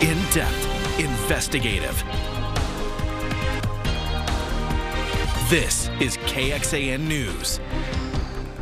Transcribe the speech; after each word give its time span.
In 0.00 0.16
depth, 0.30 1.00
investigative. 1.00 2.00
This 5.50 5.88
is 6.00 6.18
KXAN 6.18 7.00
News. 7.00 7.58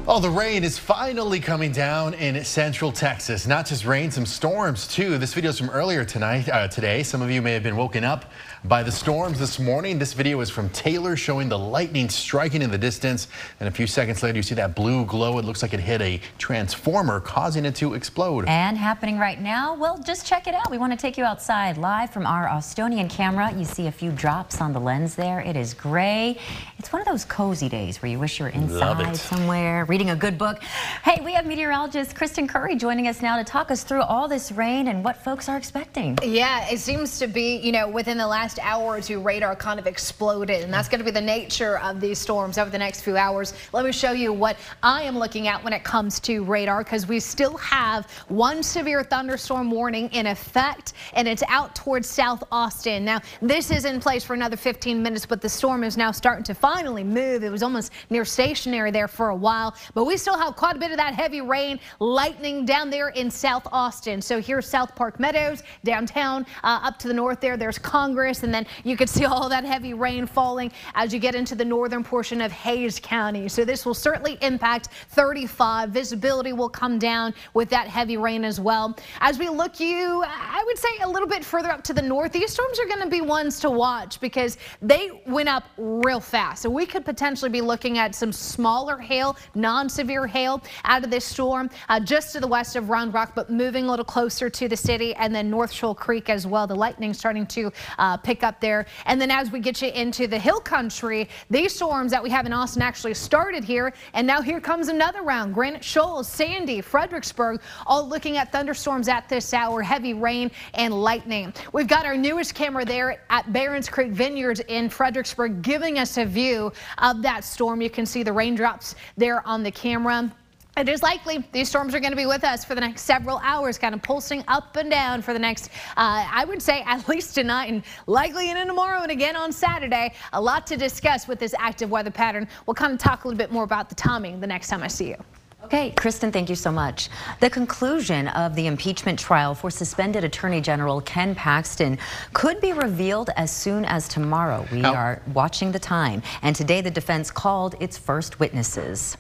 Oh, 0.07 0.19
the 0.19 0.31
rain 0.31 0.65
is 0.65 0.79
finally 0.79 1.41
coming 1.41 1.73
down 1.73 2.15
in 2.15 2.43
central 2.43 2.91
Texas. 2.91 3.47
Not 3.47 3.67
just 3.67 3.85
rain, 3.85 4.11
some 4.11 4.25
storms 4.25 4.89
too. 4.89 5.19
This 5.19 5.35
video 5.35 5.51
is 5.51 5.59
from 5.59 5.69
earlier 5.69 6.05
tonight, 6.05 6.49
uh, 6.49 6.67
today. 6.69 7.03
Some 7.03 7.21
of 7.21 7.31
you 7.31 7.43
may 7.43 7.53
have 7.53 7.63
been 7.63 7.77
woken 7.77 8.03
up 8.03 8.31
by 8.65 8.83
the 8.83 8.91
storms 8.91 9.39
this 9.39 9.59
morning. 9.59 9.99
This 9.99 10.15
video 10.15 10.41
is 10.41 10.49
from 10.49 10.71
Taylor 10.71 11.17
showing 11.17 11.51
the 11.51 11.59
lightning 11.59 12.09
striking 12.09 12.63
in 12.63 12.71
the 12.71 12.79
distance. 12.79 13.29
And 13.61 13.69
a 13.69 13.71
few 13.71 13.87
seconds 13.87 14.23
later, 14.23 14.39
you 14.39 14.43
see 14.43 14.55
that 14.55 14.75
blue 14.75 15.05
glow. 15.05 15.39
It 15.39 15.45
looks 15.45 15.61
like 15.61 15.75
it 15.75 15.81
hit 15.81 16.01
a 16.01 16.19
transformer, 16.39 17.21
causing 17.21 17.67
it 17.67 17.75
to 17.77 17.93
explode. 17.93 18.47
And 18.49 18.79
happening 18.79 19.19
right 19.19 19.39
now, 19.39 19.75
well, 19.75 19.99
just 19.99 20.27
check 20.27 20.47
it 20.47 20.55
out. 20.55 20.71
We 20.71 20.79
want 20.79 20.95
to 20.95 20.99
take 20.99 21.19
you 21.19 21.25
outside 21.25 21.77
live 21.77 22.11
from 22.11 22.25
our 22.25 22.49
Austonian 22.49 23.07
camera. 23.07 23.53
You 23.53 23.67
see 23.67 23.87
a 23.87 23.93
few 23.93 24.11
drops 24.13 24.63
on 24.63 24.73
the 24.73 24.81
lens 24.81 25.15
there. 25.15 25.41
It 25.41 25.57
is 25.57 25.75
gray. 25.75 26.39
It's 26.79 26.91
one 26.91 27.03
of 27.03 27.07
those 27.07 27.27
cozy 27.27 27.69
days 27.69 28.01
where 28.01 28.11
you 28.11 28.19
wish 28.19 28.39
you 28.39 28.45
were 28.45 28.51
inside 28.51 29.15
somewhere 29.15 29.85
reading 29.85 30.09
a 30.09 30.17
good 30.17 30.39
book. 30.39 30.63
Hey, 31.03 31.21
we 31.23 31.35
have 31.35 31.45
meteorologist 31.45 32.17
Kristen 32.17 32.49
Currie 32.49 32.77
joining 32.77 33.09
us 33.09 33.21
now 33.21 33.37
to 33.37 33.45
talk 33.45 33.71
us 33.71 33.85
through 33.85 34.03
all 34.03 34.27
this 34.27 34.53
rain 34.53 34.89
and 34.89 35.05
what 35.05 35.23
folks 35.23 35.51
are 35.51 35.59
expecting. 35.59 36.19
Yeah, 36.23 36.67
it 36.71 36.79
seems 36.79 37.19
to 37.19 37.27
be, 37.27 37.57
you 37.57 37.71
know, 37.71 37.89
within 37.89 38.17
the 38.17 38.27
last 38.27 38.54
hour 38.61 38.85
or 38.85 39.01
two, 39.01 39.21
radar 39.21 39.57
kind 39.57 39.79
of 39.79 39.87
exploded. 39.87 40.63
And 40.63 40.73
that's 40.73 40.89
going 40.89 40.99
to 40.99 41.05
be 41.05 41.11
the 41.11 41.21
nature 41.21 41.79
of 41.79 42.01
these 42.01 42.19
storms 42.19 42.59
over 42.59 42.71
the 42.71 42.79
next 42.79 43.03
few 43.03 43.17
hours. 43.17 43.55
Let 43.73 43.85
me 43.85 43.93
show 43.93 44.13
you 44.13 44.33
what 44.33 44.57
I 44.83 45.03
am 45.03 45.19
looking 45.19 45.49
at 45.49 45.63
when 45.63 45.73
it 45.73 45.85
comes 45.85 46.21
to 46.21 46.45
radar 46.45 46.85
because 46.85 47.07
we 47.07 47.21
still 47.21 47.57
have 47.59 48.11
one 48.29 48.63
severe 48.63 49.03
thunderstorm 49.03 49.71
warning 49.71 50.09
in 50.11 50.27
effect 50.27 50.95
and 51.15 51.27
it's 51.27 51.43
out 51.49 51.75
towards 51.75 52.09
South 52.09 52.43
Austin. 52.51 53.05
Now, 53.05 53.21
this 53.41 53.71
is 53.71 53.85
in 53.85 54.01
place 54.01 54.25
for 54.25 54.35
another 54.35 54.57
15 54.57 55.03
minutes, 55.03 55.27
but 55.27 55.41
the 55.41 55.49
storm 55.49 55.85
is 55.85 55.97
now 55.97 56.11
starting 56.11 56.45
to 56.45 56.55
finally 56.55 57.05
move. 57.05 57.45
It 57.45 57.51
was 57.51 57.63
almost 57.63 57.93
near 58.11 58.25
stationary 58.25 58.91
there 58.91 59.09
for 59.09 59.29
a 59.29 59.37
while. 59.37 59.75
But 59.95 60.05
we 60.05 60.17
still 60.17 60.39
have 60.39 60.57
quite 60.57 60.77
a 60.77 60.79
bit 60.79 60.91
of 60.91 60.97
that 60.97 61.15
heavy 61.15 61.41
rain, 61.41 61.81
lightning 62.01 62.65
down 62.65 62.91
there 62.91 63.09
in 63.11 63.31
South 63.31 63.67
Austin. 63.73 64.21
So 64.23 64.41
here's 64.41 64.67
South 64.67 64.95
Park 64.95 65.19
Meadows, 65.19 65.63
downtown, 65.85 66.47
uh, 66.63 66.81
up 66.83 66.99
to 67.01 67.09
the 67.09 67.15
north 67.15 67.41
there, 67.41 67.57
there's 67.57 67.79
Congress, 67.79 68.43
and 68.45 68.55
then 68.55 68.67
you 68.85 68.97
can 68.97 69.07
see 69.07 69.25
all 69.25 69.49
that 69.49 69.65
heavy 69.65 69.95
rain 69.95 70.27
falling 70.27 70.73
as 70.95 71.13
you 71.13 71.19
get 71.19 71.35
into 71.35 71.55
the 71.55 71.65
northern 71.65 72.03
portion 72.03 72.41
of 72.41 72.53
Hays 72.53 72.99
County. 73.01 73.49
So 73.49 73.65
this 73.65 73.85
will 73.85 73.95
certainly 73.95 74.39
impact 74.41 74.89
35. 75.11 75.91
Visibility 75.91 76.53
will 76.53 76.69
come 76.69 76.99
down 76.99 77.35
with 77.53 77.69
that 77.71 77.89
heavy 77.89 78.17
rain 78.17 78.45
as 78.45 78.61
well. 78.61 78.97
As 79.21 79.39
we 79.39 79.49
look 79.49 79.81
you, 79.81 80.25
I 80.27 80.63
would 80.67 80.79
say 80.79 80.89
a 81.03 81.09
little 81.09 81.29
bit 81.29 81.45
further 81.45 81.71
up 81.71 81.83
to 81.85 81.93
the 81.93 82.03
north, 82.03 82.33
these 82.33 82.53
storms 82.53 82.79
are 82.79 82.87
going 82.87 83.03
to 83.03 83.11
be 83.11 83.21
ones 83.21 83.61
to 83.61 83.71
watch 83.71 84.21
because 84.21 84.57
they 84.81 85.11
went 85.27 85.49
up 85.49 85.65
real 85.77 86.21
fast. 86.21 86.63
So 86.63 86.71
we 86.71 86.87
could 86.87 87.05
potentially 87.05 87.51
be 87.51 87.61
looking 87.61 87.99
at 87.99 88.15
some 88.15 88.33
smaller 88.33 88.97
hail, 88.99 89.37
non 89.55 89.75
non-severe 89.75 90.27
hail 90.27 90.63
out 90.85 91.03
of 91.03 91.11
this 91.11 91.25
storm 91.25 91.69
uh, 91.89 91.99
just 91.99 92.33
to 92.33 92.41
the 92.41 92.47
west 92.47 92.77
of 92.77 92.89
Round 92.89 93.13
Rock, 93.13 93.33
but 93.35 93.51
moving 93.51 93.87
a 93.87 93.91
little 93.91 94.05
closer 94.05 94.49
to 94.49 94.69
the 94.69 94.77
city 94.77 95.15
and 95.17 95.35
then 95.35 95.51
North 95.51 95.73
Shoal 95.73 95.95
Creek 95.95 96.31
as 96.31 96.47
well. 96.47 96.67
The 96.67 96.77
lightning 96.77 97.13
starting 97.13 97.45
to 97.49 97.73
uh, 97.99 98.17
pick 98.25 98.43
up 98.43 98.61
there. 98.61 98.87
And 99.07 99.21
then 99.21 99.31
as 99.31 99.51
we 99.51 99.61
get 99.61 99.81
you 99.83 99.89
into 99.89 100.27
the 100.27 100.39
hill 100.39 100.61
country, 100.61 101.29
these 101.51 101.75
storms 101.75 102.11
that 102.11 102.23
we 102.23 102.31
have 102.31 102.47
in 102.47 102.53
Austin 102.53 102.83
actually 102.83 103.15
started 103.15 103.63
here. 103.63 103.93
And 104.15 104.27
now 104.27 104.41
here 104.43 104.61
comes 104.61 104.89
another 104.89 105.23
round. 105.23 105.55
Granite 105.55 105.85
Shoals, 105.85 106.27
Sandy, 106.29 106.81
Fredericksburg, 106.81 107.61
all 107.87 108.09
looking 108.09 108.37
at 108.37 108.51
thunderstorms 108.51 109.09
at 109.09 109.29
this 109.29 109.53
hour, 109.55 109.83
heavy 109.83 110.15
rain 110.15 110.51
and 110.75 110.93
lightning. 110.95 111.53
We've 111.73 111.87
got 111.87 112.07
our 112.07 112.17
newest 112.17 112.55
camera 112.55 112.85
there 112.85 113.23
at 113.31 113.53
Barons 113.53 113.89
Creek 113.89 114.13
Vineyards 114.13 114.61
in 114.69 114.89
Fredericksburg, 114.89 115.63
giving 115.63 115.99
us 115.99 116.17
a 116.17 116.25
view 116.25 116.73
of 116.99 117.23
that 117.23 117.45
storm. 117.45 117.81
You 117.81 117.91
can 117.91 118.07
see 118.07 118.23
the 118.23 118.33
raindrops 118.33 118.95
there 119.17 119.47
on 119.47 119.63
the 119.63 119.71
camera. 119.71 120.33
It 120.77 120.89
is 120.89 121.05
likely 121.05 121.45
these 121.53 121.69
storms 121.69 121.95
are 121.95 122.01
going 122.01 122.11
to 122.11 122.17
be 122.17 122.27
with 122.27 122.43
us 122.43 122.65
for 122.65 122.75
the 122.75 122.81
next 122.81 123.03
several 123.03 123.39
hours, 123.45 123.79
kind 123.79 123.95
of 123.95 124.03
pulsing 124.03 124.43
up 124.49 124.75
and 124.75 124.91
down 124.91 125.23
for 125.23 125.33
the 125.33 125.39
next, 125.39 125.69
uh, 125.97 126.27
I 126.29 126.45
would 126.45 126.61
say, 126.61 126.83
at 126.87 127.09
least 127.09 127.37
tonight 127.37 127.67
and 127.67 127.85
likely 128.09 128.51
into 128.51 128.65
tomorrow 128.65 129.03
and 129.03 129.13
again 129.13 129.37
on 129.37 129.53
Saturday. 129.53 130.15
A 130.33 130.41
lot 130.41 130.67
to 130.67 130.77
discuss 130.77 131.29
with 131.29 131.39
this 131.39 131.55
active 131.59 131.91
weather 131.91 132.11
pattern. 132.11 132.49
We'll 132.67 132.75
kind 132.75 132.93
of 132.93 132.99
talk 132.99 133.25
a 133.25 133.29
little 133.29 133.39
bit 133.39 133.53
more 133.53 133.63
about 133.63 133.89
the 133.89 133.95
timing 133.95 134.41
the 134.41 134.49
next 134.49 134.69
time 134.69 134.83
I 134.83 134.89
see 134.89 135.11
you. 135.11 135.17
Okay, 135.63 135.93
Kristen, 135.93 136.31
thank 136.31 136.51
you 136.51 136.57
so 136.57 136.71
much. 136.71 137.09
The 137.41 137.49
conclusion 137.49 138.29
of 138.29 138.55
the 138.55 138.67
impeachment 138.67 139.19
trial 139.19 139.55
for 139.55 139.71
suspended 139.71 140.23
Attorney 140.23 140.61
General 140.61 141.01
Ken 141.03 141.35
Paxton 141.35 141.99
could 142.35 142.61
be 142.61 142.75
revealed 142.75 143.31
as 143.37 143.51
soon 143.51 143.87
as 143.87 144.07
tomorrow. 144.07 144.67
We 144.71 144.85
are 144.85 145.23
watching 145.33 145.73
the 145.73 145.79
time, 145.79 146.23
and 146.43 146.55
today 146.55 146.83
the 146.83 146.91
defense 146.91 147.31
called 147.31 147.77
its 147.81 147.97
first 147.97 148.41
witnesses. 148.41 149.17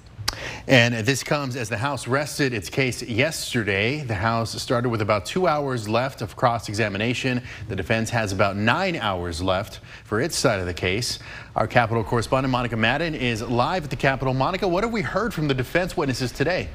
And 0.66 0.94
this 0.94 1.22
comes 1.22 1.56
as 1.56 1.68
the 1.68 1.76
House 1.76 2.06
rested 2.06 2.54
its 2.54 2.68
case 2.68 3.02
yesterday. 3.02 4.02
The 4.02 4.14
House 4.14 4.60
started 4.60 4.88
with 4.88 5.00
about 5.00 5.26
two 5.26 5.46
hours 5.46 5.88
left 5.88 6.22
of 6.22 6.36
cross-examination. 6.36 7.42
The 7.68 7.76
defense 7.76 8.10
has 8.10 8.32
about 8.32 8.56
nine 8.56 8.96
hours 8.96 9.42
left 9.42 9.80
for 10.04 10.20
its 10.20 10.36
side 10.36 10.60
of 10.60 10.66
the 10.66 10.74
case. 10.74 11.18
Our 11.56 11.66
Capitol 11.66 12.04
correspondent 12.04 12.50
Monica 12.50 12.76
Madden 12.76 13.14
is 13.14 13.42
live 13.42 13.84
at 13.84 13.90
the 13.90 13.96
Capitol. 13.96 14.34
Monica, 14.34 14.66
what 14.66 14.84
have 14.84 14.92
we 14.92 15.02
heard 15.02 15.34
from 15.34 15.48
the 15.48 15.54
defense 15.54 15.96
witnesses 15.96 16.32
today? 16.32 16.68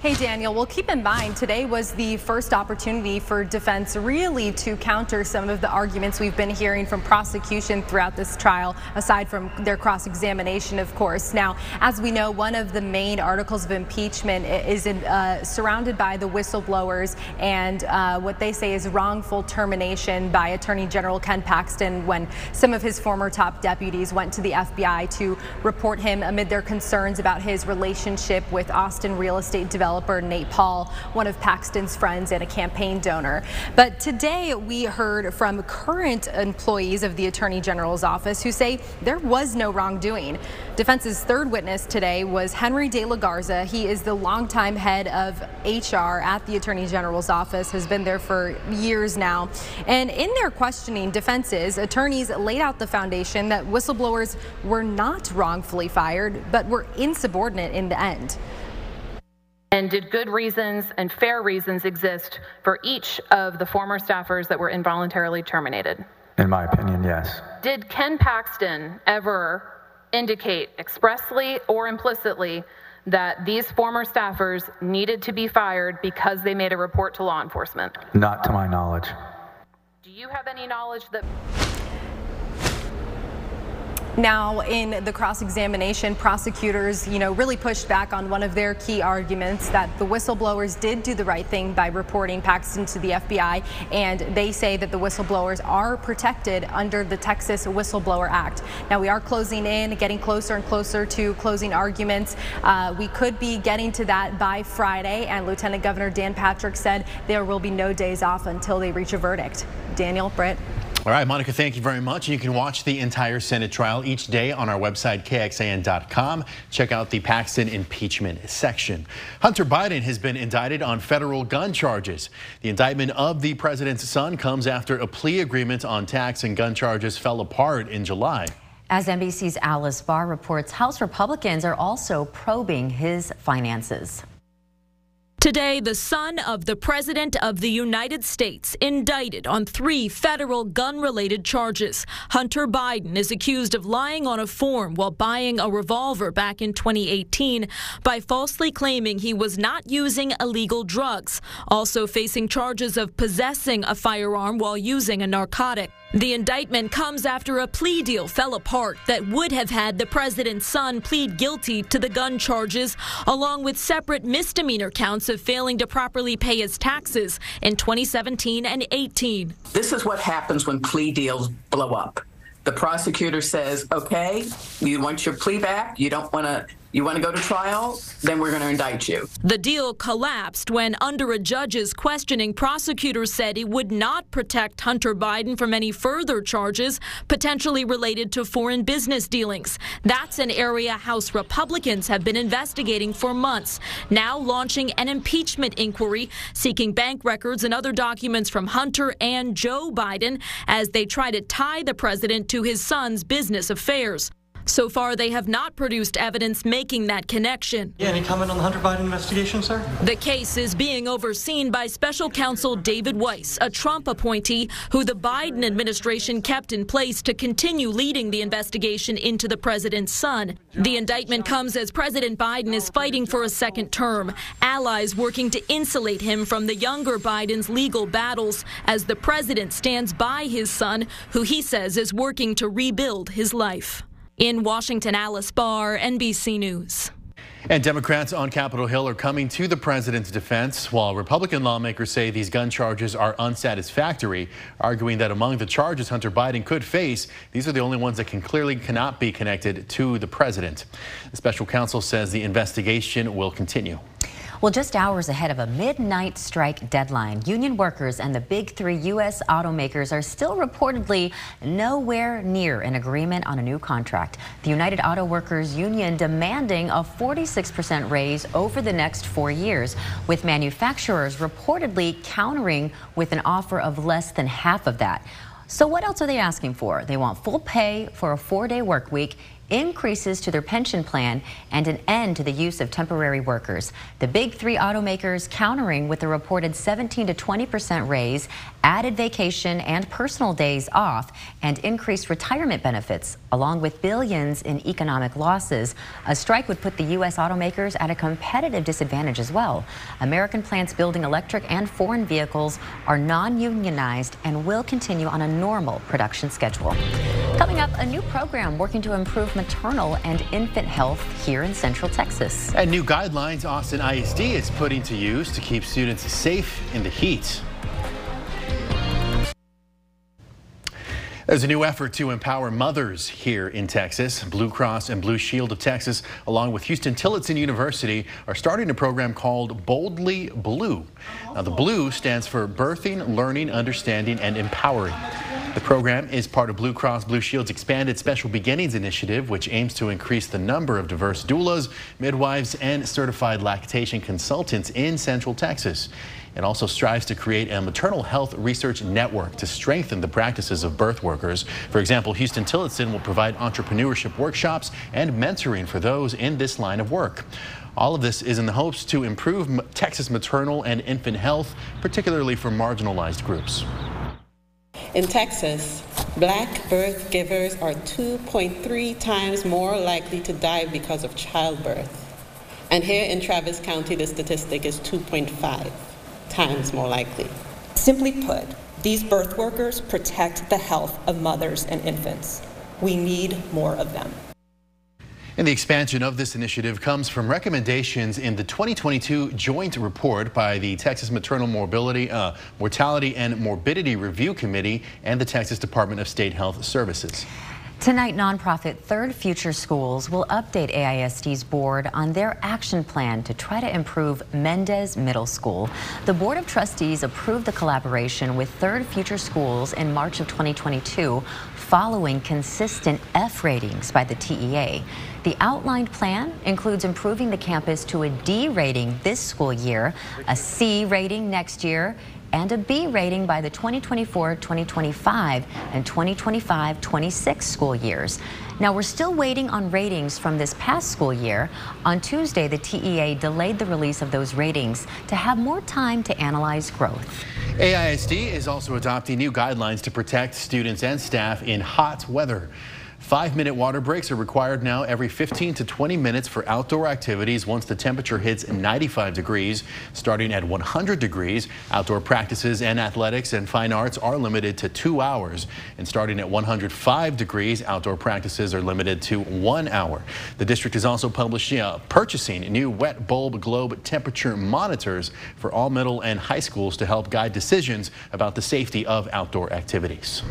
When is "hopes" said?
358.72-359.04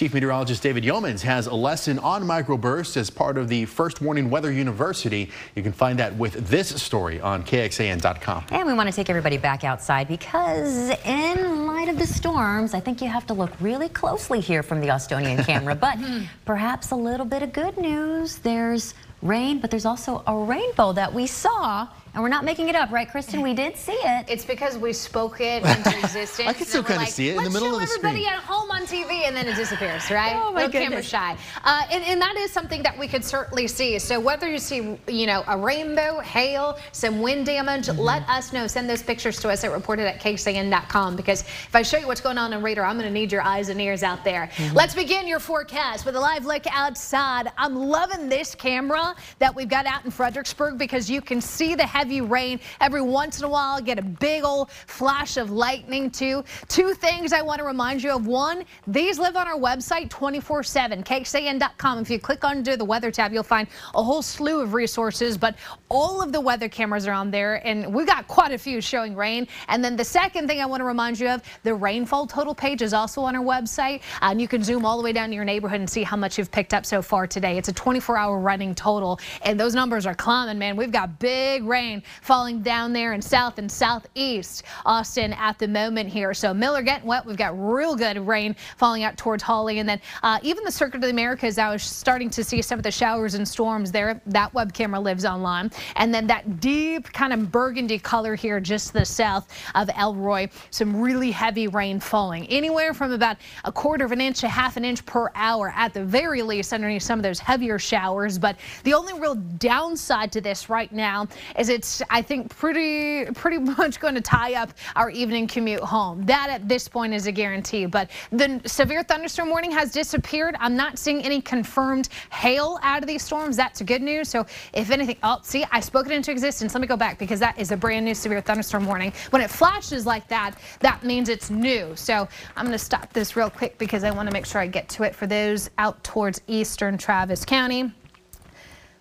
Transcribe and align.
Chief 0.00 0.14
Meteorologist 0.14 0.62
David 0.62 0.82
Yeomans 0.82 1.20
has 1.20 1.46
a 1.46 1.54
lesson 1.54 1.98
on 1.98 2.22
microbursts 2.22 2.96
as 2.96 3.10
part 3.10 3.36
of 3.36 3.48
the 3.48 3.66
First 3.66 4.00
Warning 4.00 4.30
Weather 4.30 4.50
University. 4.50 5.30
You 5.54 5.62
can 5.62 5.72
find 5.72 5.98
that 5.98 6.16
with 6.16 6.48
this 6.48 6.70
story 6.82 7.20
on 7.20 7.44
KXAN.com. 7.44 8.46
And 8.50 8.66
we 8.66 8.72
want 8.72 8.88
to 8.88 8.96
take 8.96 9.10
everybody 9.10 9.36
back 9.36 9.62
outside 9.62 10.08
because 10.08 10.88
in 11.04 11.66
light 11.66 11.90
of 11.90 11.98
the 11.98 12.06
storms, 12.06 12.72
I 12.72 12.80
think 12.80 13.02
you 13.02 13.08
have 13.08 13.26
to 13.26 13.34
look 13.34 13.50
really 13.60 13.90
closely 13.90 14.40
here 14.40 14.62
from 14.62 14.80
the 14.80 14.90
Austonian 14.90 15.44
camera. 15.44 15.74
But 15.74 15.98
hmm. 15.98 16.22
perhaps 16.46 16.92
a 16.92 16.96
little 16.96 17.26
bit 17.26 17.42
of 17.42 17.52
good 17.52 17.76
news. 17.76 18.36
There's 18.36 18.94
rain, 19.20 19.58
but 19.58 19.70
there's 19.70 19.84
also 19.84 20.22
a 20.26 20.34
rainbow 20.34 20.94
that 20.94 21.12
we 21.12 21.26
saw 21.26 21.86
and 22.12 22.22
we're 22.22 22.28
not 22.28 22.44
making 22.44 22.68
it 22.68 22.74
up, 22.74 22.90
right, 22.90 23.08
Kristen? 23.08 23.40
We 23.40 23.54
did 23.54 23.76
see 23.76 23.92
it. 23.92 24.26
It's 24.28 24.44
because 24.44 24.76
we 24.76 24.92
spoke 24.92 25.40
it 25.40 25.64
into 25.76 25.96
existence. 25.98 26.48
I 26.48 26.52
can 26.52 26.66
still 26.66 26.82
kind 26.82 26.96
of 26.96 27.02
like, 27.02 27.12
see 27.12 27.28
it 27.28 27.36
in 27.36 27.44
the 27.44 27.50
middle 27.50 27.74
of 27.74 27.80
the 27.80 27.86
screen. 27.86 28.06
everybody 28.06 28.26
at 28.26 28.42
home 28.42 28.70
on 28.70 28.82
TV, 28.82 29.26
and 29.26 29.36
then 29.36 29.46
it 29.46 29.54
disappears, 29.54 30.10
right? 30.10 30.34
Oh 30.34 30.50
my 30.52 30.66
Little 30.66 30.80
camera 30.80 31.02
shy. 31.02 31.36
Uh, 31.62 31.82
and, 31.92 32.02
and 32.04 32.20
that 32.20 32.36
is 32.36 32.50
something 32.50 32.82
that 32.82 32.98
we 32.98 33.06
could 33.06 33.24
certainly 33.24 33.68
see. 33.68 33.98
So 33.98 34.18
whether 34.18 34.48
you 34.48 34.58
see, 34.58 34.98
you 35.06 35.26
know, 35.26 35.44
a 35.46 35.56
rainbow, 35.56 36.20
hail, 36.20 36.78
some 36.92 37.20
wind 37.20 37.46
damage, 37.46 37.86
mm 37.86 37.96
-hmm. 37.96 38.04
let 38.04 38.22
us 38.28 38.50
know. 38.50 38.66
Send 38.66 38.88
those 38.88 39.04
pictures 39.04 39.38
to 39.40 39.50
us 39.50 39.64
at 39.64 39.70
reported 39.70 40.06
at 40.06 40.20
KXAN.com 40.20 41.16
because 41.16 41.40
if 41.42 41.74
I 41.74 41.82
show 41.82 41.98
you 42.00 42.06
what's 42.06 42.22
going 42.22 42.38
on 42.38 42.52
in 42.52 42.62
radar, 42.62 42.84
I'm 42.84 42.98
going 42.98 43.12
to 43.12 43.18
need 43.20 43.30
your 43.32 43.44
eyes 43.44 43.68
and 43.68 43.80
ears 43.80 44.02
out 44.02 44.24
there. 44.24 44.44
Mm 44.56 44.64
-hmm. 44.64 44.76
Let's 44.80 44.94
begin 44.94 45.26
your 45.28 45.40
forecast 45.40 46.04
with 46.04 46.16
a 46.16 46.22
live 46.30 46.44
look 46.52 46.66
outside. 46.84 47.44
I'm 47.62 47.76
loving 47.96 48.28
this 48.28 48.54
camera 48.54 49.14
that 49.38 49.52
we've 49.56 49.74
got 49.76 49.86
out 49.92 50.04
in 50.04 50.10
Fredericksburg 50.10 50.78
because 50.78 51.12
you 51.12 51.22
can 51.22 51.40
see 51.40 51.76
the 51.76 51.86
heavy 52.00 52.22
rain. 52.22 52.58
Every 52.80 53.02
once 53.02 53.40
in 53.40 53.44
a 53.44 53.48
while, 53.48 53.78
get 53.78 53.98
a 53.98 54.02
big 54.02 54.42
old 54.42 54.70
flash 54.70 55.36
of 55.36 55.50
lightning 55.50 56.10
too. 56.10 56.42
Two 56.66 56.94
things 56.94 57.34
I 57.34 57.42
want 57.42 57.58
to 57.58 57.64
remind 57.66 58.02
you 58.02 58.10
of. 58.12 58.26
One, 58.26 58.64
these 58.86 59.18
live 59.18 59.36
on 59.36 59.46
our 59.46 59.58
website 59.58 60.08
24-7, 60.08 61.04
KXAN.com. 61.04 61.98
If 61.98 62.08
you 62.08 62.18
click 62.18 62.42
under 62.42 62.74
the 62.74 62.86
weather 62.86 63.10
tab, 63.10 63.34
you'll 63.34 63.42
find 63.42 63.68
a 63.94 64.02
whole 64.02 64.22
slew 64.22 64.62
of 64.62 64.72
resources, 64.72 65.36
but 65.36 65.56
all 65.90 66.22
of 66.22 66.32
the 66.32 66.40
weather 66.40 66.70
cameras 66.70 67.06
are 67.06 67.12
on 67.12 67.30
there, 67.30 67.56
and 67.66 67.92
we've 67.92 68.06
got 68.06 68.26
quite 68.26 68.52
a 68.52 68.58
few 68.58 68.80
showing 68.80 69.14
rain. 69.14 69.46
And 69.68 69.84
then 69.84 69.94
the 69.94 70.04
second 70.04 70.48
thing 70.48 70.62
I 70.62 70.64
want 70.64 70.80
to 70.80 70.86
remind 70.86 71.20
you 71.20 71.28
of, 71.28 71.42
the 71.64 71.74
rainfall 71.74 72.26
total 72.26 72.54
page 72.54 72.80
is 72.80 72.94
also 72.94 73.20
on 73.20 73.36
our 73.36 73.44
website, 73.44 74.00
and 74.22 74.40
you 74.40 74.48
can 74.48 74.62
zoom 74.62 74.86
all 74.86 74.96
the 74.96 75.04
way 75.04 75.12
down 75.12 75.28
to 75.28 75.34
your 75.34 75.44
neighborhood 75.44 75.80
and 75.80 75.90
see 75.90 76.02
how 76.02 76.16
much 76.16 76.38
you've 76.38 76.50
picked 76.50 76.72
up 76.72 76.86
so 76.86 77.02
far 77.02 77.26
today. 77.26 77.58
It's 77.58 77.68
a 77.68 77.74
24-hour 77.74 78.38
running 78.38 78.74
total, 78.74 79.20
and 79.42 79.60
those 79.60 79.74
numbers 79.74 80.06
are 80.06 80.14
climbing, 80.14 80.58
man. 80.58 80.76
We've 80.76 80.90
got 80.90 81.18
big 81.18 81.64
rain 81.64 81.89
falling 82.22 82.62
down 82.62 82.92
there 82.92 83.12
in 83.12 83.20
south 83.20 83.58
and 83.58 83.70
southeast 83.70 84.62
Austin 84.86 85.32
at 85.32 85.58
the 85.58 85.66
moment 85.66 86.08
here. 86.08 86.32
So 86.34 86.54
Miller 86.54 86.82
getting 86.82 87.08
wet. 87.08 87.26
We've 87.26 87.36
got 87.36 87.58
real 87.58 87.96
good 87.96 88.18
rain 88.26 88.54
falling 88.76 89.02
out 89.02 89.16
towards 89.16 89.42
Holly. 89.42 89.78
and 89.78 89.88
then 89.88 90.00
uh, 90.22 90.38
even 90.42 90.64
the 90.64 90.70
Circuit 90.70 90.96
of 90.96 91.02
the 91.02 91.10
Americas, 91.10 91.58
I 91.58 91.70
was 91.72 91.82
starting 91.82 92.30
to 92.30 92.44
see 92.44 92.62
some 92.62 92.78
of 92.78 92.82
the 92.82 92.90
showers 92.90 93.34
and 93.34 93.46
storms 93.46 93.90
there. 93.90 94.20
That 94.26 94.52
web 94.54 94.72
camera 94.72 95.00
lives 95.00 95.24
online. 95.24 95.70
And 95.96 96.14
then 96.14 96.26
that 96.28 96.60
deep 96.60 97.12
kind 97.12 97.32
of 97.32 97.50
burgundy 97.50 97.98
color 97.98 98.34
here 98.34 98.60
just 98.60 98.88
to 98.88 98.92
the 98.94 99.04
south 99.04 99.48
of 99.74 99.88
Elroy. 99.96 100.48
Some 100.70 101.00
really 101.00 101.30
heavy 101.30 101.68
rain 101.68 102.00
falling. 102.00 102.46
Anywhere 102.48 102.94
from 102.94 103.12
about 103.12 103.38
a 103.64 103.72
quarter 103.72 104.04
of 104.04 104.12
an 104.12 104.20
inch 104.20 104.40
to 104.40 104.48
half 104.48 104.76
an 104.76 104.84
inch 104.84 105.04
per 105.06 105.30
hour 105.34 105.72
at 105.76 105.94
the 105.94 106.04
very 106.04 106.42
least 106.42 106.72
underneath 106.72 107.02
some 107.02 107.18
of 107.18 107.22
those 107.22 107.38
heavier 107.38 107.78
showers. 107.78 108.38
But 108.38 108.56
the 108.84 108.94
only 108.94 109.18
real 109.18 109.34
downside 109.34 110.32
to 110.32 110.40
this 110.40 110.68
right 110.68 110.92
now 110.92 111.28
is 111.58 111.68
it's, 111.80 112.02
I 112.10 112.20
think, 112.20 112.54
pretty, 112.54 113.24
pretty 113.32 113.56
much 113.80 114.00
going 114.00 114.14
to 114.14 114.20
tie 114.20 114.52
up 114.52 114.70
our 114.96 115.08
evening 115.08 115.46
commute 115.46 115.80
home. 115.80 116.26
That 116.26 116.50
at 116.50 116.68
this 116.68 116.88
point 116.88 117.14
is 117.14 117.26
a 117.26 117.32
guarantee. 117.32 117.86
But 117.86 118.10
the 118.30 118.60
severe 118.66 119.02
thunderstorm 119.02 119.48
warning 119.48 119.70
has 119.70 119.90
disappeared. 119.90 120.56
I'm 120.60 120.76
not 120.76 120.98
seeing 120.98 121.22
any 121.22 121.40
confirmed 121.40 122.10
hail 122.32 122.78
out 122.82 123.00
of 123.02 123.06
these 123.06 123.22
storms. 123.22 123.56
That's 123.56 123.80
good 123.80 124.02
news. 124.02 124.28
So 124.28 124.44
if 124.74 124.90
anything, 124.90 125.16
oh, 125.22 125.38
see, 125.42 125.64
I 125.72 125.80
spoke 125.80 126.04
it 126.04 126.12
into 126.12 126.30
existence. 126.30 126.74
Let 126.74 126.82
me 126.82 126.86
go 126.86 126.98
back 126.98 127.18
because 127.18 127.40
that 127.40 127.58
is 127.58 127.72
a 127.72 127.78
brand 127.78 128.04
new 128.04 128.14
severe 128.14 128.42
thunderstorm 128.42 128.84
warning. 128.84 129.14
When 129.30 129.40
it 129.40 129.48
flashes 129.48 130.04
like 130.04 130.28
that, 130.28 130.56
that 130.80 131.02
means 131.02 131.30
it's 131.30 131.48
new. 131.48 131.96
So 131.96 132.28
I'm 132.56 132.66
going 132.66 132.78
to 132.78 132.84
stop 132.84 133.10
this 133.14 133.36
real 133.36 133.48
quick 133.48 133.78
because 133.78 134.04
I 134.04 134.10
want 134.10 134.28
to 134.28 134.34
make 134.34 134.44
sure 134.44 134.60
I 134.60 134.66
get 134.66 134.86
to 134.90 135.04
it 135.04 135.14
for 135.14 135.26
those 135.26 135.70
out 135.78 136.04
towards 136.04 136.42
eastern 136.46 136.98
Travis 136.98 137.46
County. 137.46 137.90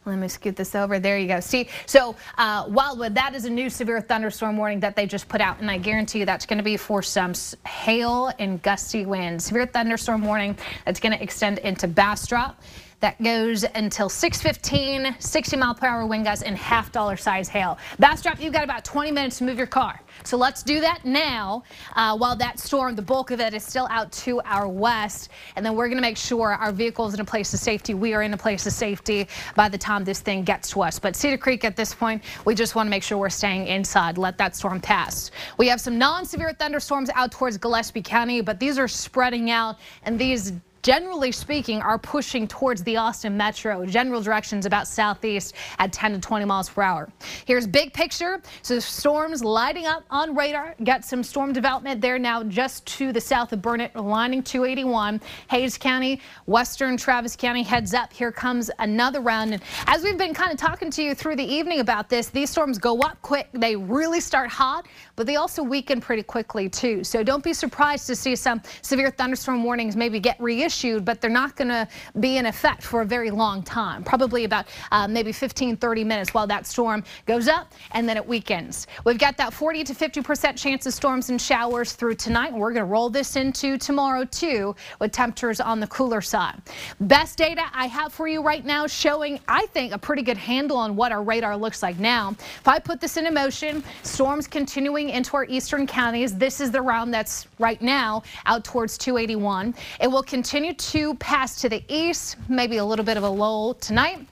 Let 0.10 0.20
me 0.20 0.28
scoot 0.28 0.56
this 0.56 0.76
over. 0.76 1.00
There 1.00 1.18
you 1.18 1.28
go. 1.28 1.40
See, 1.40 1.70
so 1.86 2.16
uh, 2.38 2.66
Wildwood, 2.68 3.16
that 3.16 3.36
is 3.36 3.46
a 3.46 3.50
new 3.50 3.70
severe 3.70 4.02
thunderstorm 4.02 4.58
warning 4.58 4.80
that 4.82 4.96
they 4.96 5.06
just 5.06 5.28
put 5.30 5.42
out, 5.42 5.60
and 5.60 5.70
I 5.70 5.78
guarantee 5.78 6.20
you 6.20 6.26
that's 6.26 6.46
going 6.46 6.58
to 6.58 6.64
be 6.64 6.78
for 6.78 7.02
some 7.02 7.34
hail 7.68 8.32
and 8.40 8.62
gusty 8.62 9.06
winds. 9.06 9.46
Severe 9.46 9.66
thunderstorm 9.66 10.26
warning 10.26 10.58
that's 10.86 11.00
going 11.00 11.16
to 11.16 11.22
extend 11.22 11.60
into 11.60 11.88
Bastrop. 11.88 12.62
That 13.02 13.22
goes 13.24 13.64
until 13.76 14.10
615, 14.10 15.16
60 15.20 15.58
mile 15.58 15.74
per 15.74 15.88
hour 15.88 16.06
wind 16.06 16.26
gusts 16.26 16.44
and 16.44 16.58
half 16.58 16.92
dollar 16.92 17.16
size 17.16 17.48
hail. 17.48 17.78
Bastrop, 17.98 18.42
you've 18.42 18.52
got 18.52 18.66
about 18.66 18.84
20 18.84 19.12
minutes 19.12 19.38
to 19.38 19.46
move 19.46 19.58
your 19.58 19.68
car. 19.68 20.02
So 20.26 20.36
let's 20.36 20.64
do 20.64 20.82
that 20.82 21.06
now 21.06 21.64
uh, 21.96 22.18
while 22.18 22.36
that 22.36 22.60
storm, 22.60 22.96
the 22.96 23.02
bulk 23.02 23.32
of 23.32 23.40
it 23.40 23.54
is 23.54 23.64
still 23.64 23.88
out 23.90 24.12
to 24.12 24.42
our 24.42 24.68
west. 24.68 25.30
And 25.56 25.66
then 25.66 25.76
we're 25.76 25.88
going 25.88 25.98
to 25.98 26.02
make 26.02 26.18
sure 26.18 26.54
our 26.54 26.74
vehicles 26.74 27.14
in 27.14 27.22
a 27.22 27.26
place 27.26 27.54
of 27.54 27.62
safety. 27.62 27.94
We 27.94 28.14
are 28.14 28.24
in 28.24 28.34
a 28.34 28.38
place 28.38 28.66
of 28.68 28.74
safety 28.74 29.30
by 29.56 29.70
the 29.70 29.78
time 29.78 30.04
this 30.04 30.20
thing 30.20 30.44
gets 30.44 30.70
to 30.72 30.82
us. 30.82 31.00
But 31.00 31.16
Cedar 31.16 31.38
Creek 31.38 31.64
at 31.64 31.78
this 31.78 31.96
point, 31.96 32.22
we 32.44 32.54
just 32.54 32.76
want 32.76 32.88
to 32.88 32.92
make 32.92 33.04
sure 33.04 33.18
we're 33.18 33.30
staying 33.30 33.68
inside. 33.68 34.18
Let 34.18 34.38
that 34.40 34.58
storm 34.58 34.82
pass. 34.82 35.32
We 35.58 35.68
have 35.68 35.80
some 35.80 35.98
non-severe 35.98 36.54
thunderstorms 36.60 37.10
out 37.16 37.32
towards 37.32 37.58
Gillespie 37.58 38.02
County, 38.02 38.42
but 38.42 38.60
these 38.60 38.78
are 38.78 38.90
spreading 38.90 39.52
out 39.52 39.78
and 40.04 40.20
these 40.20 40.52
generally 40.82 41.32
speaking, 41.32 41.82
are 41.82 41.98
pushing 41.98 42.48
towards 42.48 42.84
the 42.84 42.98
Austin 42.98 43.36
metro. 43.36 43.86
General 43.86 44.22
directions 44.22 44.66
about 44.66 44.88
southeast 44.88 45.54
at 45.78 45.92
10 45.92 46.14
to 46.14 46.20
20 46.20 46.46
miles 46.46 46.70
per 46.70 46.82
hour. 46.82 47.10
Here's 47.46 47.68
big 47.68 47.94
picture. 47.94 48.42
So 48.62 48.80
storms 48.80 49.44
lighting 49.44 49.86
up 49.86 50.04
on 50.10 50.36
radar. 50.36 50.76
Got 50.84 51.04
some 51.04 51.24
storm 51.24 51.54
development 51.54 52.02
there 52.02 52.18
now 52.18 52.44
just 52.44 52.86
to 52.98 53.12
the 53.12 53.22
south 53.22 53.54
of 53.54 53.62
Burnet, 53.62 53.96
lining 53.96 54.44
281. 54.44 55.22
Hays 55.50 55.78
County, 55.78 56.22
western 56.46 56.98
Travis 56.98 57.36
County 57.36 57.64
heads 57.64 57.94
up. 57.94 58.14
Here 58.14 58.32
comes 58.32 58.72
another 58.80 59.22
round. 59.22 59.54
And 59.54 59.62
as 59.88 60.04
we've 60.04 60.18
been 60.18 60.34
kind 60.34 60.52
of 60.52 60.58
talking 60.58 60.90
to 60.92 61.04
you 61.04 61.14
through 61.14 61.36
the 61.36 61.44
evening 61.44 61.80
about 61.80 62.10
this, 62.10 62.30
these 62.30 62.50
storms 62.50 62.78
go 62.78 63.00
up 63.00 63.22
quick. 63.22 63.50
They 63.54 63.76
really 63.76 64.20
start 64.20 64.50
hot, 64.50 64.88
but 65.16 65.28
they 65.28 65.36
also 65.36 65.64
weaken 65.64 66.00
pretty 66.00 66.24
quickly 66.24 66.70
too. 66.70 67.04
So 67.04 67.24
don't 67.24 67.44
be 67.44 67.54
surprised 67.54 68.08
to 68.08 68.16
see 68.16 68.36
some 68.36 68.62
severe 68.82 69.12
thunderstorm 69.12 69.64
warnings 69.64 69.96
maybe 69.96 70.20
get 70.20 70.40
reissued 70.40 70.69
issued, 70.70 71.04
but 71.04 71.20
they're 71.20 71.32
not 71.32 71.56
going 71.56 71.68
to 71.70 71.88
be 72.20 72.38
in 72.38 72.46
effect 72.46 72.84
for 72.84 73.02
a 73.02 73.06
very 73.06 73.32
long 73.32 73.64
time, 73.64 74.04
probably 74.04 74.44
about 74.44 74.68
uh, 74.92 75.08
maybe 75.08 75.32
15, 75.32 75.78
30 75.78 76.04
minutes 76.04 76.32
while 76.32 76.46
that 76.46 76.68
storm 76.68 77.04
goes 77.26 77.48
up 77.48 77.74
and 77.94 78.08
then 78.08 78.18
it 78.18 78.28
weakens. 78.28 78.86
We've 79.04 79.18
got 79.18 79.36
that 79.38 79.52
40 79.52 79.84
to 79.86 79.94
50% 79.96 80.56
chance 80.56 80.86
of 80.86 80.94
storms 80.94 81.32
and 81.32 81.42
showers 81.42 81.94
through 81.94 82.16
tonight. 82.16 82.54
We're 82.54 82.72
going 82.72 82.86
to 82.86 82.92
roll 82.92 83.10
this 83.10 83.36
into 83.36 83.80
tomorrow 83.80 84.26
too 84.26 84.76
with 85.00 85.12
temperatures 85.12 85.60
on 85.60 85.80
the 85.80 85.88
cooler 85.88 86.22
side. 86.22 86.62
Best 87.00 87.40
data 87.40 87.64
I 87.74 87.88
have 87.88 88.14
for 88.14 88.28
you 88.28 88.44
right 88.44 88.64
now 88.64 88.86
showing, 88.86 89.40
I 89.48 89.66
think, 89.74 89.92
a 89.92 89.98
pretty 89.98 90.22
good 90.22 90.38
handle 90.38 90.78
on 90.78 90.96
what 90.96 91.12
our 91.12 91.24
radar 91.24 91.58
looks 91.58 91.82
like 91.82 91.98
now. 91.98 92.36
If 92.60 92.68
I 92.68 92.78
put 92.78 93.02
this 93.02 93.18
into 93.18 93.32
motion, 93.32 93.84
storms 94.04 94.46
continuing 94.46 95.10
into 95.10 95.36
our 95.36 95.46
eastern 95.46 95.88
counties. 95.88 96.38
This 96.38 96.62
is 96.62 96.70
the 96.70 96.82
round 96.82 97.12
that's 97.12 97.48
right 97.58 97.82
now 97.82 98.22
out 98.46 98.64
towards 98.64 99.00
281. 99.00 99.74
It 100.00 100.08
will 100.08 100.22
continue 100.22 100.59
continue 100.60 100.76
to 100.76 101.16
pass 101.20 101.62
to 101.62 101.70
the 101.70 101.82
east, 101.88 102.36
maybe 102.50 102.78
a 102.78 102.84
little 102.84 103.06
bit 103.06 103.16
of 103.16 103.24
a 103.24 103.30
lull 103.30 103.76
tonight. 103.76 104.28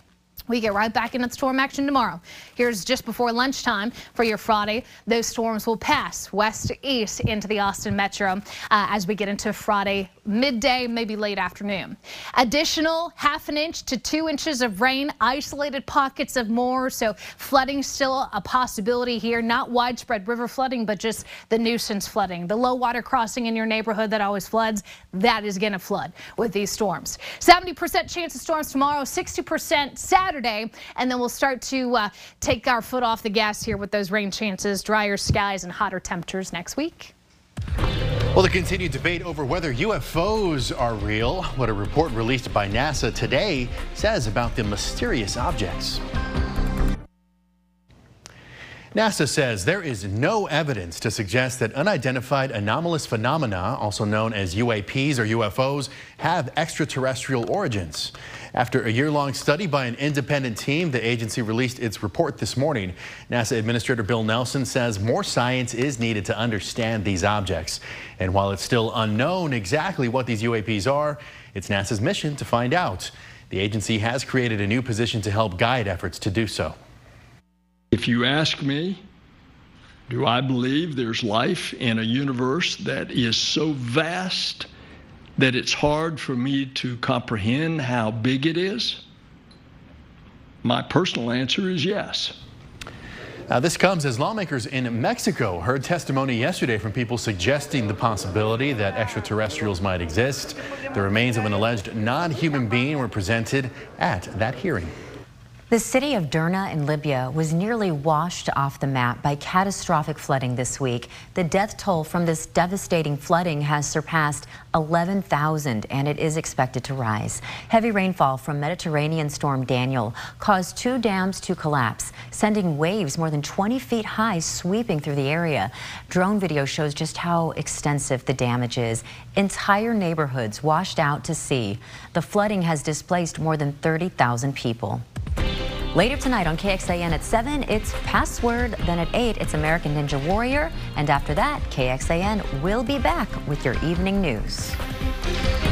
We 0.48 0.62
get 0.62 0.74
right 0.74 0.94
back 0.94 1.14
into 1.14 1.28
the 1.28 1.34
storm 1.34 1.60
action 1.60 1.86
tomorrow. 1.86 2.22
Here's 2.56 2.86
just 2.86 3.06
before 3.06 3.32
lunchtime 3.32 3.92
for 4.14 4.24
your 4.24 4.38
Friday. 4.38 4.84
Those 5.06 5.28
storms 5.28 5.68
will 5.68 5.78
pass 5.78 6.32
west 6.32 6.68
to 6.68 6.88
east 6.88 7.20
into 7.22 7.48
the 7.48 7.60
Austin 7.60 7.96
metro 7.96 8.34
uh, 8.34 8.42
as 8.70 9.08
we 9.08 9.16
get 9.16 9.28
into 9.28 9.52
Friday 9.52 10.10
midday, 10.26 10.88
maybe 10.88 11.16
late 11.16 11.38
afternoon. 11.38 11.98
Additional 12.36 13.12
half 13.16 13.50
an 13.50 13.58
inch 13.58 13.84
to 13.84 13.98
two 13.98 14.28
inches 14.28 14.62
of 14.62 14.82
rain, 14.82 15.12
isolated 15.22 15.86
pockets 15.86 16.36
of 16.36 16.50
more. 16.50 16.90
So 16.90 17.14
flooding 17.38 17.82
still 17.82 18.30
a 18.34 18.42
possibility 18.42 19.18
here. 19.18 19.42
Not 19.42 19.72
widespread 19.72 20.28
river 20.28 20.48
flooding, 20.48 20.86
but 20.86 21.00
just 21.00 21.26
the 21.50 21.58
nuisance 21.58 22.08
flooding. 22.08 22.48
The 22.48 22.56
low 22.56 22.76
water 22.76 23.02
crossing 23.02 23.46
in 23.46 23.56
your 23.56 23.66
neighborhood 23.66 24.10
that 24.12 24.22
always 24.22 24.48
floods, 24.48 24.84
that 25.14 25.46
is 25.46 25.58
going 25.58 25.74
to 25.74 25.80
flood 25.80 26.12
with 26.38 26.52
these 26.52 26.72
storms. 26.72 27.18
70% 27.40 28.12
chance 28.12 28.36
of 28.36 28.42
storms 28.42 28.72
tomorrow, 28.72 29.04
60% 29.04 29.98
Saturday. 29.98 30.37
Saturday, 30.38 30.72
and 30.98 31.10
then 31.10 31.18
we'll 31.18 31.30
start 31.30 31.62
to 31.64 31.96
uh, 31.96 32.10
take 32.40 32.68
our 32.68 32.82
foot 32.82 33.02
off 33.02 33.24
the 33.24 33.30
gas 33.30 33.64
here 33.64 33.76
with 33.76 33.90
those 33.90 34.12
rain 34.12 34.30
chances, 34.30 34.84
drier 34.84 35.18
skies, 35.18 35.64
and 35.64 35.74
hotter 35.74 36.00
temperatures 36.00 36.54
next 36.54 36.78
week. 36.78 37.16
Well, 38.36 38.44
the 38.44 38.50
continued 38.50 38.92
debate 38.92 39.24
over 39.24 39.44
whether 39.44 39.74
UFOs 39.74 40.72
are 40.80 40.94
real, 40.94 41.42
what 41.42 41.70
a 41.70 41.74
report 41.74 42.12
released 42.12 42.54
by 42.54 42.70
NASA 42.70 43.14
today 43.14 43.68
says 43.96 44.28
about 44.28 44.56
the 44.56 44.64
mysterious 44.64 45.38
objects. 45.38 46.00
NASA 48.96 49.28
says 49.28 49.66
there 49.66 49.82
is 49.82 50.06
no 50.06 50.48
evidence 50.48 51.00
to 51.00 51.12
suggest 51.12 51.60
that 51.60 51.74
unidentified 51.74 52.52
anomalous 52.52 53.06
phenomena, 53.06 53.78
also 53.80 54.06
known 54.06 54.34
as 54.34 54.56
UAPs 54.56 55.20
or 55.20 55.26
UFOs, 55.26 55.90
have 56.18 56.52
extraterrestrial 56.58 57.50
origins. 57.52 58.12
After 58.54 58.84
a 58.84 58.90
year-long 58.90 59.34
study 59.34 59.68
by 59.68 59.86
an 59.86 59.96
independent 59.96 60.58
team, 60.58 60.92
the 60.92 61.06
agency 61.06 61.42
released 61.42 61.80
its 61.80 62.02
report 62.02 62.38
this 62.38 62.56
morning. 62.56 62.94
NASA 63.30 63.58
Administrator 63.58 64.04
Bill 64.04 64.24
Nelson 64.24 64.66
says 64.66 65.00
more 65.00 65.24
science 65.24 65.74
is 65.74 66.00
needed 66.00 66.26
to 66.26 66.38
understand 66.38 67.04
these 67.04 67.24
objects. 67.24 67.80
And 68.20 68.34
while 68.34 68.52
it's 68.52 68.64
still 68.64 68.92
unknown 68.96 69.54
exactly 69.54 70.08
what 70.08 70.26
these 70.26 70.42
UAPs 70.42 70.92
are, 70.92 71.20
it's 71.54 71.70
NASA's 71.70 72.02
mission 72.02 72.36
to 72.38 72.46
find 72.46 72.74
out. 72.74 73.12
The 73.50 73.60
agency 73.60 73.98
has 74.00 74.24
created 74.24 74.62
a 74.62 74.68
new 74.68 74.82
position 74.82 75.22
to 75.22 75.32
help 75.32 75.58
guide 75.58 75.88
efforts 75.88 76.20
to 76.20 76.32
do 76.32 76.48
so. 76.48 76.76
If 77.92 78.08
you 78.08 78.26
ask 78.26 78.62
me, 78.62 79.00
do 80.10 80.26
I 80.26 80.42
believe 80.42 80.96
there's 80.96 81.24
life 81.24 81.74
in 81.74 82.00
a 82.00 82.04
universe 82.04 82.78
that 82.78 83.12
is 83.12 83.36
so 83.36 83.74
vast 83.74 84.68
that 85.38 85.56
it's 85.56 85.74
hard 85.74 86.20
for 86.20 86.36
me 86.36 86.66
to 86.66 86.98
comprehend 86.98 87.82
how 87.82 88.12
big 88.12 88.46
it 88.46 88.58
is? 88.58 89.04
My 90.64 90.82
personal 90.82 91.32
answer 91.32 91.70
is 91.70 91.86
yes. 91.86 92.34
Now, 93.50 93.62
this 93.62 93.78
comes 93.78 94.06
as 94.06 94.20
lawmakers 94.20 94.66
in 94.66 95.02
Mexico 95.02 95.62
heard 95.62 95.82
testimony 95.82 96.36
yesterday 96.36 96.78
from 96.78 96.92
people 96.92 97.18
suggesting 97.18 97.88
the 97.88 97.94
possibility 97.94 98.74
that 98.74 98.96
extraterrestrials 98.96 99.80
might 99.80 100.02
exist. 100.02 100.58
The 100.94 101.02
remains 101.02 101.38
of 101.38 101.46
an 101.46 101.54
alleged 101.54 101.96
non-human 101.96 102.68
being 102.68 102.98
were 102.98 103.08
presented 103.08 103.72
at 104.00 104.24
that 104.38 104.56
hearing. 104.56 104.88
The 105.70 105.80
city 105.80 106.14
of 106.14 106.30
Derna 106.30 106.72
in 106.72 106.86
Libya 106.86 107.30
was 107.36 107.52
nearly 107.52 107.92
washed 107.92 108.50
off 108.56 108.80
the 108.80 108.88
map 108.88 109.22
by 109.22 109.36
catastrophic 109.36 110.18
flooding 110.18 110.56
this 110.56 110.80
week. 110.80 111.10
The 111.34 111.44
death 111.44 111.76
toll 111.76 112.06
from 112.06 112.26
this 112.26 112.46
devastating 112.46 113.18
flooding 113.18 113.60
has 113.60 113.86
surpassed 113.86 114.48
11,000 114.74 115.86
and 115.90 116.08
it 116.08 116.20
is 116.20 116.38
expected 116.38 116.86
to 116.86 116.94
rise. 116.94 117.42
Heavy 117.68 117.92
rainfall 117.92 118.38
from 118.38 118.62
Mediterranean 118.62 119.30
storm 119.30 119.66
Daniel 119.66 120.16
caused 120.40 120.78
two 120.78 121.00
dams 121.00 121.42
to 121.42 121.54
collapse, 121.54 122.14
sending 122.32 122.78
waves 122.78 123.18
more 123.18 123.30
than 123.30 123.42
20 123.42 123.78
feet 123.78 124.06
high 124.06 124.40
sweeping 124.40 125.02
through 125.02 125.16
the 125.16 125.28
area. 125.28 125.70
Drone 126.08 126.40
video 126.40 126.64
shows 126.64 126.94
just 126.94 127.18
how 127.18 127.52
extensive 127.52 128.24
the 128.24 128.34
damage 128.34 128.78
is. 128.78 129.04
Entire 129.36 129.94
neighborhoods 129.94 130.64
washed 130.64 130.98
out 130.98 131.26
to 131.26 131.36
sea. 131.36 131.78
The 132.14 132.22
flooding 132.22 132.62
has 132.62 132.82
displaced 132.82 133.38
more 133.38 133.58
than 133.58 133.74
30,000 133.74 134.56
people. 134.56 135.02
Later 135.96 136.18
tonight 136.18 136.46
on 136.48 136.58
KXAN 136.58 137.12
at 137.12 137.24
7, 137.24 137.64
it's 137.64 137.94
Password. 138.04 138.76
Then 138.86 139.00
at 139.00 139.08
8, 139.16 139.38
it's 139.38 139.54
American 139.56 139.96
Ninja 139.96 140.24
Warrior. 140.28 140.72
And 140.96 141.10
after 141.10 141.34
that, 141.34 141.62
KXAN 141.72 142.62
will 142.62 142.84
be 142.84 143.00
back 143.00 143.30
with 143.48 143.66
your 143.66 143.74
evening 143.84 144.22
news. 144.22 144.76